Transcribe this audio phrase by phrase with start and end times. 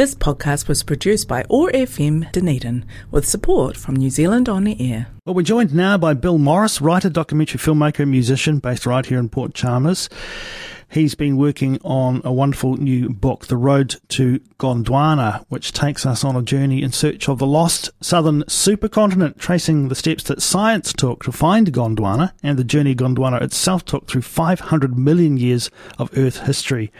[0.00, 5.08] This podcast was produced by OAR FM Dunedin with support from New Zealand On Air.
[5.26, 9.28] Well, we're joined now by Bill Morris, writer, documentary filmmaker, musician based right here in
[9.28, 10.08] Port Chalmers.
[10.88, 16.24] He's been working on a wonderful new book, The Road to Gondwana, which takes us
[16.24, 20.94] on a journey in search of the lost southern supercontinent, tracing the steps that science
[20.94, 26.08] took to find Gondwana and the journey Gondwana itself took through 500 million years of
[26.16, 26.90] Earth history.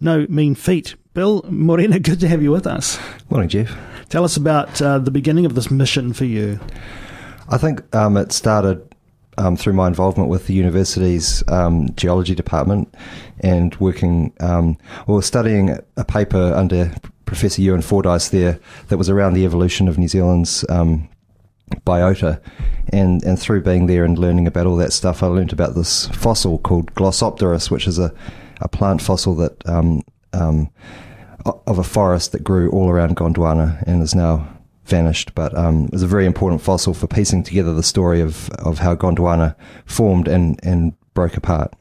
[0.00, 0.94] No mean feat.
[1.14, 2.98] Bill Morris, good to have you with us.
[3.30, 3.72] Morning, Jeff.
[4.08, 6.58] Tell us about uh, the beginning of this mission for you.
[7.48, 8.82] I think um, it started
[9.38, 12.92] um, through my involvement with the university's um, geology department
[13.38, 16.92] and working um, or studying a paper under
[17.26, 18.58] Professor Ewan Fordyce there
[18.88, 21.08] that was around the evolution of New Zealand's um,
[21.86, 22.40] biota.
[22.92, 26.08] And, and through being there and learning about all that stuff, I learned about this
[26.08, 28.12] fossil called Glossopteris, which is a,
[28.60, 29.62] a plant fossil that
[30.34, 30.70] um,
[31.66, 34.48] of a forest that grew all around Gondwana and is now
[34.84, 38.50] vanished, but um, it was a very important fossil for piecing together the story of,
[38.50, 39.54] of how Gondwana
[39.86, 41.72] formed and, and broke apart.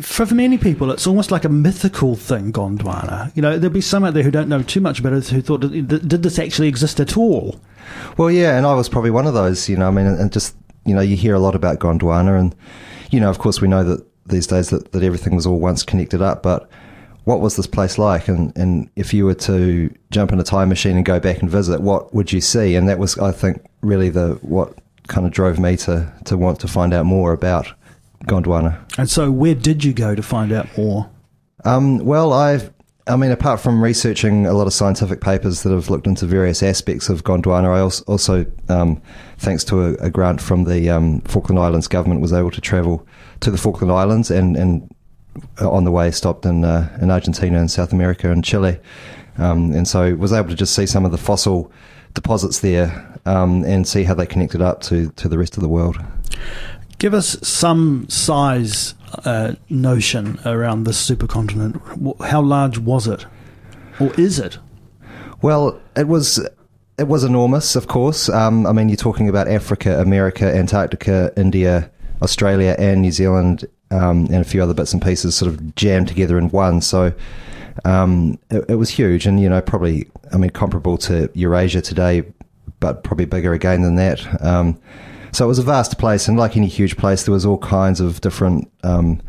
[0.00, 3.34] For many people, it's almost like a mythical thing, Gondwana.
[3.34, 5.40] You know, there'll be some out there who don't know too much about it who
[5.40, 7.60] thought, did this actually exist at all?
[8.18, 10.54] Well, yeah, and I was probably one of those, you know, I mean, and just,
[10.84, 12.54] you know, you hear a lot about Gondwana, and,
[13.10, 15.82] you know, of course, we know that these days that, that everything was all once
[15.82, 16.68] connected up, but
[17.26, 18.28] what was this place like?
[18.28, 21.50] And, and if you were to jump in a time machine and go back and
[21.50, 22.76] visit, what would you see?
[22.76, 26.60] And that was, I think, really the what kind of drove me to, to want
[26.60, 27.66] to find out more about
[28.26, 28.78] Gondwana.
[28.96, 31.10] And so, where did you go to find out more?
[31.64, 32.72] Um, well, I've,
[33.08, 36.62] I mean, apart from researching a lot of scientific papers that have looked into various
[36.62, 39.02] aspects of Gondwana, I also, also um,
[39.38, 43.04] thanks to a, a, grant from the um, Falkland Islands government, was able to travel
[43.40, 44.88] to the Falkland Islands and, and
[45.60, 48.78] on the way stopped in uh, in Argentina and South America and Chile,
[49.38, 51.70] um, and so was able to just see some of the fossil
[52.14, 55.68] deposits there um, and see how they connected up to to the rest of the
[55.68, 55.98] world.
[56.98, 58.94] Give us some size
[59.24, 62.24] uh, notion around this supercontinent.
[62.24, 63.26] How large was it,
[64.00, 64.58] or is it?
[65.42, 66.38] Well, it was
[66.98, 68.28] it was enormous, of course.
[68.28, 71.90] Um, I mean, you're talking about Africa, America, Antarctica, India,
[72.22, 76.08] Australia, and New Zealand um, and a few other bits and pieces sort of jammed
[76.08, 76.80] together in one.
[76.80, 77.12] So
[77.84, 82.24] um, it, it, was huge, and you know, probably I mean comparable to Eurasia today,
[82.80, 84.42] but probably bigger again than that.
[84.42, 84.80] Um,
[85.32, 88.00] so it was a vast place, and like any huge place, there was all kinds
[88.00, 89.20] of different um,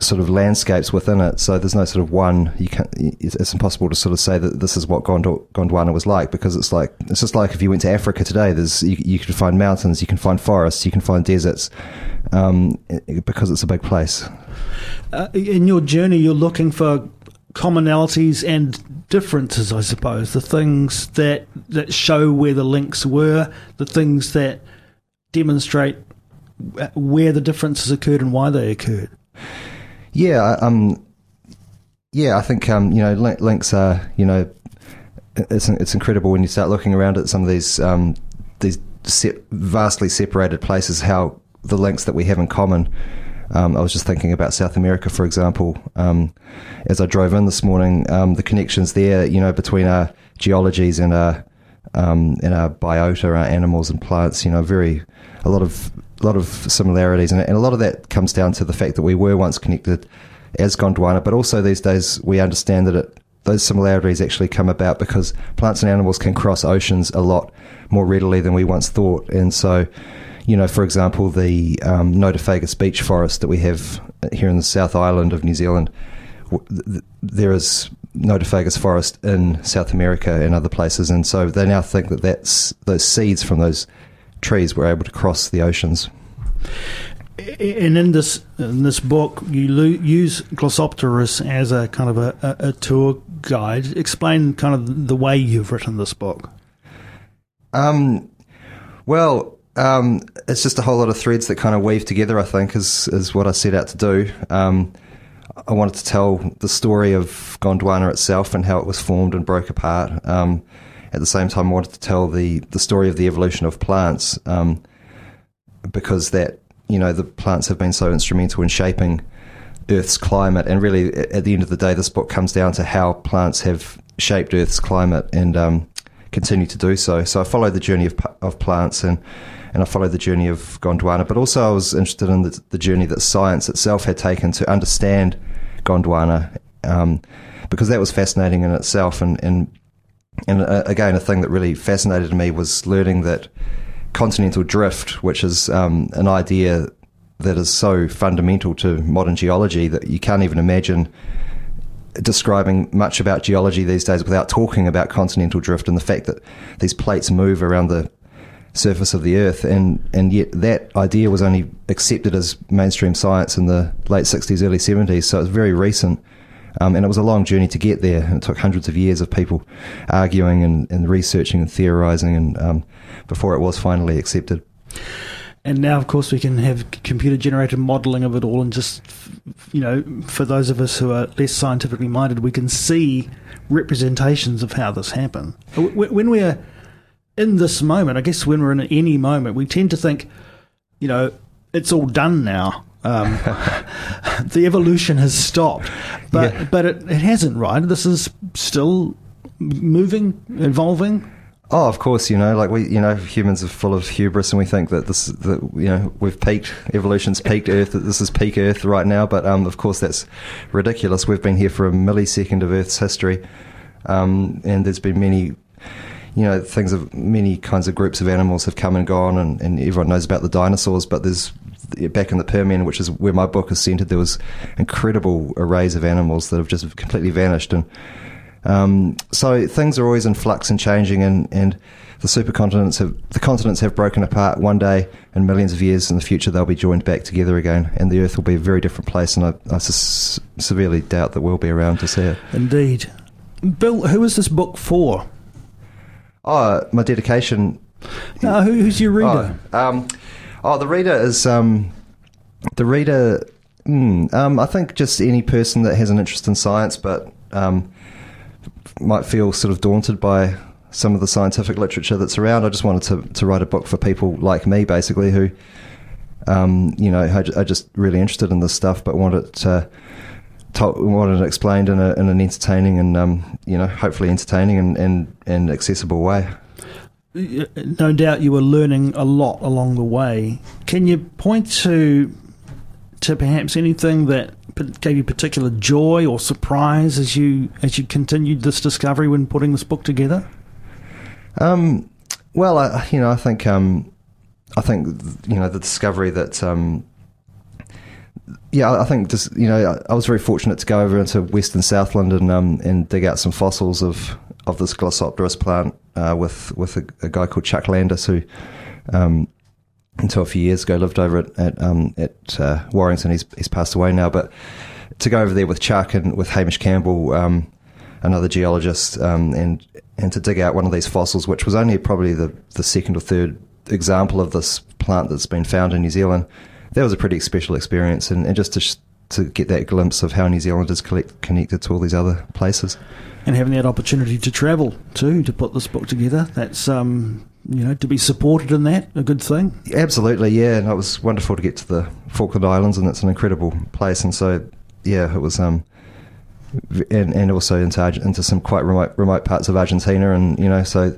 [0.00, 1.38] sort of landscapes within it.
[1.38, 2.52] So there's no sort of one.
[2.58, 6.30] You can It's impossible to sort of say that this is what Gondwana was like
[6.30, 8.52] because it's like it's just like if you went to Africa today.
[8.52, 11.70] There's you, you could find mountains, you can find forests, you can find deserts,
[12.32, 12.78] um,
[13.24, 14.28] because it's a big place.
[15.12, 17.08] Uh, in your journey, you're looking for
[17.54, 20.32] commonalities and differences, I suppose.
[20.32, 24.60] The things that that show where the links were, the things that
[25.30, 25.96] demonstrate
[26.94, 29.10] where the differences occurred and why they occurred.
[30.14, 31.04] Yeah, um,
[32.12, 34.48] yeah, I think um, you know links are you know
[35.36, 38.14] it's it's incredible when you start looking around at some of these um,
[38.60, 42.88] these se- vastly separated places how the links that we have in common.
[43.50, 45.76] Um, I was just thinking about South America, for example.
[45.96, 46.32] Um,
[46.86, 50.98] as I drove in this morning, um, the connections there, you know, between our geologies
[50.98, 51.44] and our
[51.94, 55.02] um, and our biota, our animals and plants, you know, very
[55.44, 58.52] a lot of a lot of similarities, and, and a lot of that comes down
[58.52, 60.06] to the fact that we were once connected
[60.58, 64.98] as Gondwana, but also these days we understand that it, those similarities actually come about
[64.98, 67.52] because plants and animals can cross oceans a lot
[67.90, 69.86] more readily than we once thought, and so
[70.46, 74.00] you know, for example, the um, Nothofagus beech forest that we have
[74.32, 75.90] here in the South Island of New Zealand,
[77.22, 82.08] there is Nothofagus forest in South America and other places, and so they now think
[82.08, 83.86] that that's those seeds from those
[84.44, 86.08] trees were able to cross the oceans.
[87.38, 92.56] And in this in this book, you lo- use Glossopteris as a kind of a,
[92.60, 93.96] a, a tour guide.
[93.96, 96.50] Explain kind of the way you've written this book.
[97.72, 98.30] Um,
[99.04, 102.38] well, um, it's just a whole lot of threads that kind of weave together.
[102.38, 104.30] I think is is what I set out to do.
[104.48, 104.92] Um,
[105.66, 109.44] I wanted to tell the story of Gondwana itself and how it was formed and
[109.44, 110.24] broke apart.
[110.24, 110.62] Um,
[111.14, 114.38] at the same time, wanted to tell the the story of the evolution of plants
[114.46, 114.82] um,
[115.90, 116.58] because that
[116.88, 119.20] you know the plants have been so instrumental in shaping
[119.88, 120.66] Earth's climate.
[120.66, 123.60] And really, at the end of the day, this book comes down to how plants
[123.62, 125.88] have shaped Earth's climate and um,
[126.32, 127.24] continue to do so.
[127.24, 129.18] So I followed the journey of, of plants and
[129.72, 131.26] and I followed the journey of Gondwana.
[131.26, 134.70] But also, I was interested in the, the journey that science itself had taken to
[134.70, 135.36] understand
[135.82, 136.58] Gondwana.
[136.84, 137.22] Um,
[137.70, 139.20] because that was fascinating in itself.
[139.20, 139.70] And and
[140.46, 143.48] and uh, again, a thing that really fascinated me was learning that
[144.12, 146.88] continental drift, which is um, an idea
[147.38, 151.12] that is so fundamental to modern geology that you can't even imagine
[152.14, 156.40] describing much about geology these days without talking about continental drift and the fact that
[156.78, 158.08] these plates move around the
[158.72, 159.64] surface of the earth.
[159.64, 164.62] And and yet that idea was only accepted as mainstream science in the late 60s
[164.62, 166.22] early 70s so it's very recent
[166.80, 169.20] um, and it was a long journey to get there it took hundreds of years
[169.20, 169.62] of people
[170.08, 172.84] arguing and, and researching and theorizing and um,
[173.28, 174.62] before it was finally accepted
[175.66, 179.02] and now, of course, we can have computer generated modeling of it all, and just,
[179.72, 183.30] you know, for those of us who are less scientifically minded, we can see
[183.70, 185.54] representations of how this happened.
[185.74, 186.62] When we're
[187.38, 190.28] in this moment, I guess when we're in any moment, we tend to think,
[191.00, 191.32] you know,
[191.72, 192.84] it's all done now.
[193.04, 193.32] Um,
[194.46, 195.90] the evolution has stopped,
[196.32, 196.64] but yeah.
[196.70, 197.80] but it, it hasn't, right?
[197.80, 199.14] This is still
[199.58, 201.30] moving, evolving.
[201.70, 204.58] Oh, of course, you know, like we, you know, humans are full of hubris, and
[204.58, 208.30] we think that this, that you know, we've peaked, evolution's peaked Earth, that this is
[208.30, 209.26] peak Earth right now.
[209.26, 210.26] But um, of course, that's
[210.72, 211.26] ridiculous.
[211.26, 213.44] We've been here for a millisecond of Earth's history,
[214.06, 215.52] um, and there's been many,
[216.36, 219.60] you know, things of many kinds of groups of animals have come and gone, and,
[219.62, 221.06] and everyone knows about the dinosaurs.
[221.06, 221.52] But there's
[222.10, 224.38] back in the Permian, which is where my book is centered, there was
[224.78, 227.84] incredible arrays of animals that have just completely vanished, and
[228.64, 231.78] um, so things are always in flux and changing, and, and
[232.20, 234.58] the supercontinents have the continents have broken apart.
[234.58, 237.90] One day, in millions of years in the future, they'll be joined back together again,
[237.98, 239.36] and the Earth will be a very different place.
[239.36, 242.38] And I, I s- severely doubt that we'll be around to see it.
[242.54, 243.10] Indeed,
[243.78, 244.06] Bill.
[244.06, 245.26] Who is this book for?
[246.46, 247.78] Oh, my dedication.
[248.42, 249.58] No, who's your reader?
[249.72, 250.08] Oh, um,
[250.64, 251.92] oh the reader is um,
[252.76, 253.46] the reader.
[253.86, 257.92] Mm, um, I think just any person that has an interest in science, but um,
[259.00, 260.56] might feel sort of daunted by
[260.90, 262.64] some of the scientific literature that's around.
[262.64, 265.50] I just wanted to, to write a book for people like me, basically, who,
[266.46, 267.26] um, you know,
[267.56, 269.86] are just really interested in this stuff, but want it uh,
[270.74, 274.78] to, wanted it explained in, a, in an entertaining and, um, you know, hopefully entertaining
[274.78, 276.48] and, and, and accessible way.
[277.34, 280.60] No doubt you were learning a lot along the way.
[280.86, 282.32] Can you point to
[283.22, 284.54] to perhaps anything that
[285.00, 289.72] gave you particular joy or surprise as you as you continued this discovery when putting
[289.72, 290.48] this book together?
[291.60, 292.10] Um,
[292.54, 294.12] well, I, you know, I think um,
[294.76, 295.06] I think
[295.48, 296.62] you know the discovery that.
[296.62, 297.04] Um,
[298.72, 301.80] yeah, I think just you know I was very fortunate to go over into Western
[301.80, 304.36] Southland um, and dig out some fossils of
[304.66, 308.42] of this Glossopteris plant uh, with with a, a, guy called Chuck Landis who
[309.12, 309.48] um,
[310.18, 313.30] until a few years ago lived over at at, um, at uh, Warrington.
[313.30, 314.52] He's he's passed away now, but
[315.18, 317.70] to go over there with Chuck and with Hamish Campbell, um,
[318.22, 319.86] another geologist, um, and
[320.18, 323.16] and to dig out one of these fossils, which was only probably the the second
[323.16, 323.58] or third
[323.90, 326.46] example of this plant that's been found in New Zealand.
[326.92, 328.96] That was a pretty special experience, and, and just to
[329.30, 332.46] to get that glimpse of how New Zealand is collect, connected to all these other
[332.54, 332.96] places.
[333.46, 337.84] And having that opportunity to travel too to put this book together, that's um, you
[337.84, 339.72] know, to be supported in that, a good thing?
[339.94, 340.76] Absolutely, yeah.
[340.76, 344.22] And it was wonderful to get to the Falkland Islands, and it's an incredible place.
[344.22, 344.66] And so,
[345.02, 345.84] yeah, it was, um,
[347.10, 350.82] and, and also into, into some quite remote, remote parts of Argentina, and, you know,
[350.82, 351.16] so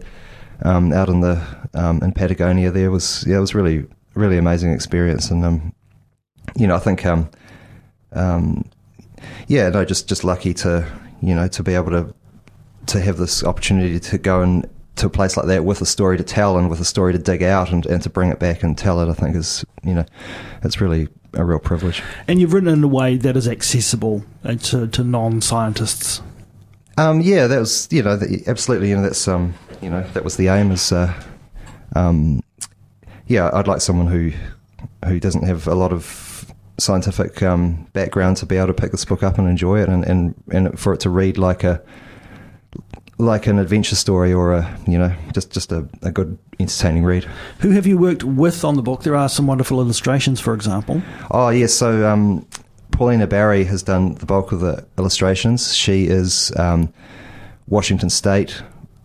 [0.62, 1.42] um, out in the,
[1.74, 5.30] um, in Patagonia there was, yeah, it was really, really amazing experience.
[5.30, 5.74] And, um,
[6.54, 7.28] you know, I think, um,
[8.12, 8.64] um,
[9.48, 10.86] yeah, no, just, just lucky to,
[11.20, 12.14] you know, to be able to,
[12.86, 16.16] to have this opportunity to go and to a place like that with a story
[16.16, 18.62] to tell and with a story to dig out and, and to bring it back
[18.62, 20.06] and tell it, I think is, you know,
[20.62, 22.02] it's really a real privilege.
[22.26, 26.22] And you've written in a way that is accessible uh, to, to non scientists.
[26.96, 28.88] Um, yeah, that was, you know, the, absolutely.
[28.88, 31.12] You know, that's, um, you know, that was the aim is, uh,
[31.94, 32.42] um,
[33.26, 34.32] yeah, I'd like someone who,
[35.06, 39.04] who doesn't have a lot of scientific, um, background to be able to pick this
[39.04, 41.82] book up and enjoy it and, and, and for it to read like a,
[43.18, 47.24] like an adventure story or a you know just just a, a good entertaining read.
[47.60, 49.02] Who have you worked with on the book?
[49.02, 51.02] There are some wonderful illustrations, for example.
[51.30, 52.46] Oh yes, so um,
[52.90, 55.74] Paulina Barry has done the bulk of the illustrations.
[55.74, 56.92] She is um,
[57.68, 58.62] Washington State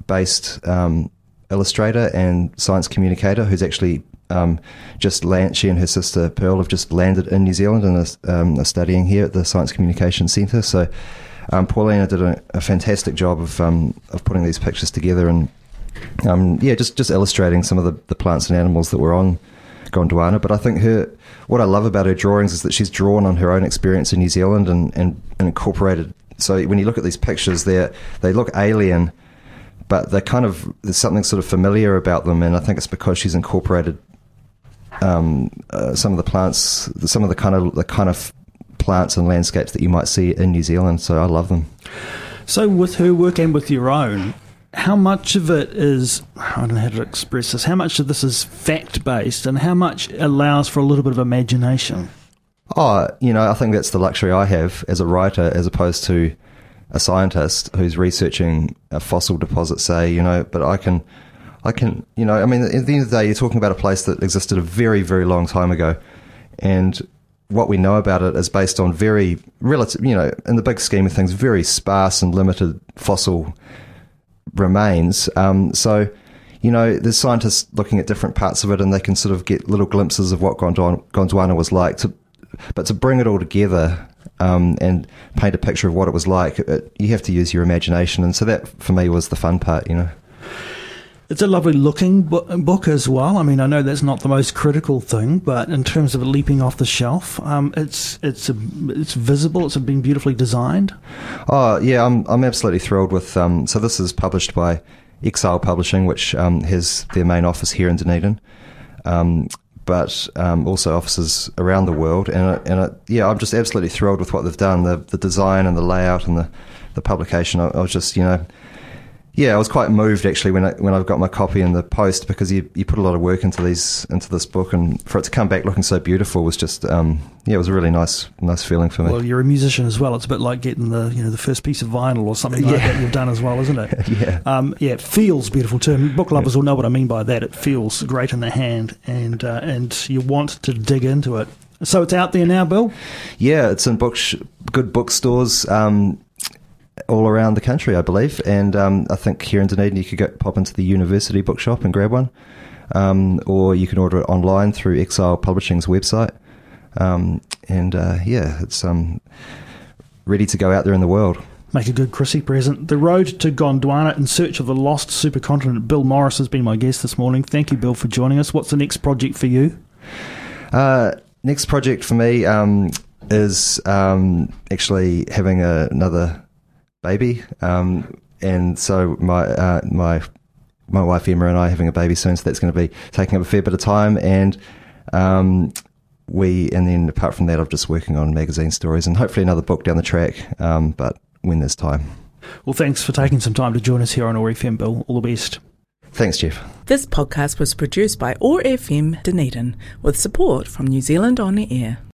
[0.08, 1.10] based um,
[1.50, 4.60] illustrator and science communicator who's actually um,
[4.98, 8.34] just land, she and her sister Pearl have just landed in New Zealand and are,
[8.34, 10.62] um, are studying here at the Science Communication Centre.
[10.62, 10.88] So
[11.52, 15.50] um, Paulina did a, a, fantastic job of um, of putting these pictures together and
[16.28, 19.38] um, yeah, just just illustrating some of the, the plants and animals that were on
[19.86, 20.42] Gondwana.
[20.42, 21.10] But I think her
[21.48, 24.20] what I love about her drawings is that she's drawn on her own experience in
[24.20, 27.90] New Zealand and, and, and incorporated so when you look at these pictures, they
[28.22, 29.12] they look alien,
[29.88, 32.88] but they're kind of there's something sort of familiar about them, and I think it's
[32.88, 33.98] because she's incorporated
[35.02, 38.34] um, uh, some of the plants, some of the kind of the kind of
[38.82, 41.02] plants and landscapes that you might see in New Zealand.
[41.02, 41.68] So I love them.
[42.46, 44.34] So with her work and with your own,
[44.74, 47.66] how much of it is I don't know how to express this.
[47.66, 51.12] How much of this is fact based, and how much allows for a little bit
[51.12, 52.10] of imagination?
[52.78, 56.06] Oh, you know, I think that's the luxury I have as a writer, as opposed
[56.06, 56.34] to
[56.90, 59.82] a scientist who's researching a fossil deposit.
[59.82, 61.04] Say, you know, but I can,
[61.64, 63.74] I can, you know, I mean, at the end of the day, you're talking about
[63.74, 65.98] a place that existed a very, very long time ago,
[66.60, 67.06] and
[67.52, 70.80] what we know about it is based on very relative, you know, in the big
[70.80, 73.54] scheme of things, very sparse and limited fossil
[74.56, 75.30] remains.
[75.36, 76.10] Um, so,
[76.62, 79.46] you know, there's scientists looking at different parts of it, and they can sort of
[79.46, 81.98] get little glimpses of what Gondwana was like.
[81.98, 82.14] To,
[82.76, 84.08] but to bring it all together
[84.40, 87.54] um, and paint a picture of what it was like, it, you have to use
[87.54, 90.10] your imagination, and so that for me was the fun part, you know.
[91.32, 93.38] It's a lovely looking book as well.
[93.38, 96.62] I mean, I know that's not the most critical thing, but in terms of leaping
[96.62, 98.56] off the shelf, um, it's it's a,
[98.90, 99.66] it's visible.
[99.66, 100.94] It's been beautifully designed.
[101.48, 103.38] Oh yeah, I'm I'm absolutely thrilled with.
[103.38, 104.82] Um, so this is published by
[105.24, 108.42] Exisle Publishing, which um, has their main office here in Dunedin.
[109.06, 109.48] Um,
[109.86, 114.34] but um, also offices around the world, and and yeah, I'm just absolutely thrilled with
[114.34, 114.84] what they've done.
[114.84, 116.50] The the design and the layout and the
[116.94, 117.62] the publication.
[117.62, 118.46] I, I was just you know
[119.34, 121.84] yeah, I was quite moved actually when I when I got my copy in the
[121.84, 125.02] post because you you put a lot of work into these into this book and
[125.04, 127.74] for it to come back looking so beautiful was just um, yeah it was a
[127.74, 129.12] really nice nice feeling for me.
[129.12, 130.16] Well, you're a musician as well.
[130.16, 132.64] It's a bit like getting the you know the first piece of vinyl or something
[132.64, 132.92] like yeah.
[132.92, 134.10] that you've done as well, isn't it?
[134.10, 134.92] yeah, um, yeah.
[134.92, 136.14] It feels beautiful too.
[136.14, 136.58] Book lovers yeah.
[136.58, 137.42] will know what I mean by that.
[137.42, 141.48] It feels great in the hand and uh, and you want to dig into it.
[141.84, 142.92] So it's out there now, Bill.
[143.38, 144.18] Yeah, it's in book
[144.72, 145.68] good bookstores.
[145.70, 146.20] Um,
[147.08, 148.42] all around the country, I believe.
[148.46, 151.84] And um, I think here in Dunedin, you could go pop into the university bookshop
[151.84, 152.30] and grab one,
[152.94, 156.32] um, or you can order it online through Exisle Publishing's website.
[156.98, 159.22] Um, and uh, yeah, it's um,
[160.26, 161.42] ready to go out there in the world.
[161.74, 162.90] Make a good Chrissy present.
[162.90, 165.88] The road to Gondwana in search of the lost supercontinent.
[165.88, 167.44] Bill Morris has been my guest this morning.
[167.44, 168.54] Thank you, Bill, for joining us.
[168.54, 169.82] What's the next project for you?
[170.74, 172.92] Uh, next project for me um,
[173.30, 176.44] is um, actually having a, another
[177.02, 180.22] baby, um, and so my uh, my
[180.90, 182.94] my wife Emma and I are having a baby soon, so that's going to be
[183.12, 184.18] taking up a fair bit of time.
[184.18, 184.58] And
[185.14, 185.74] um,
[186.28, 189.62] we, and then apart from that, I'm just working on magazine stories and hopefully another
[189.62, 190.36] book down the track.
[190.60, 192.06] Um, but when there's time.
[192.66, 195.06] Well, thanks for taking some time to join us here on OAR FM, Bill.
[195.08, 195.60] All the best.
[196.12, 196.62] Thanks, Jeff.
[196.88, 201.68] This podcast was produced by OAR FM Dunedin with support from New Zealand On the
[201.72, 202.00] Air.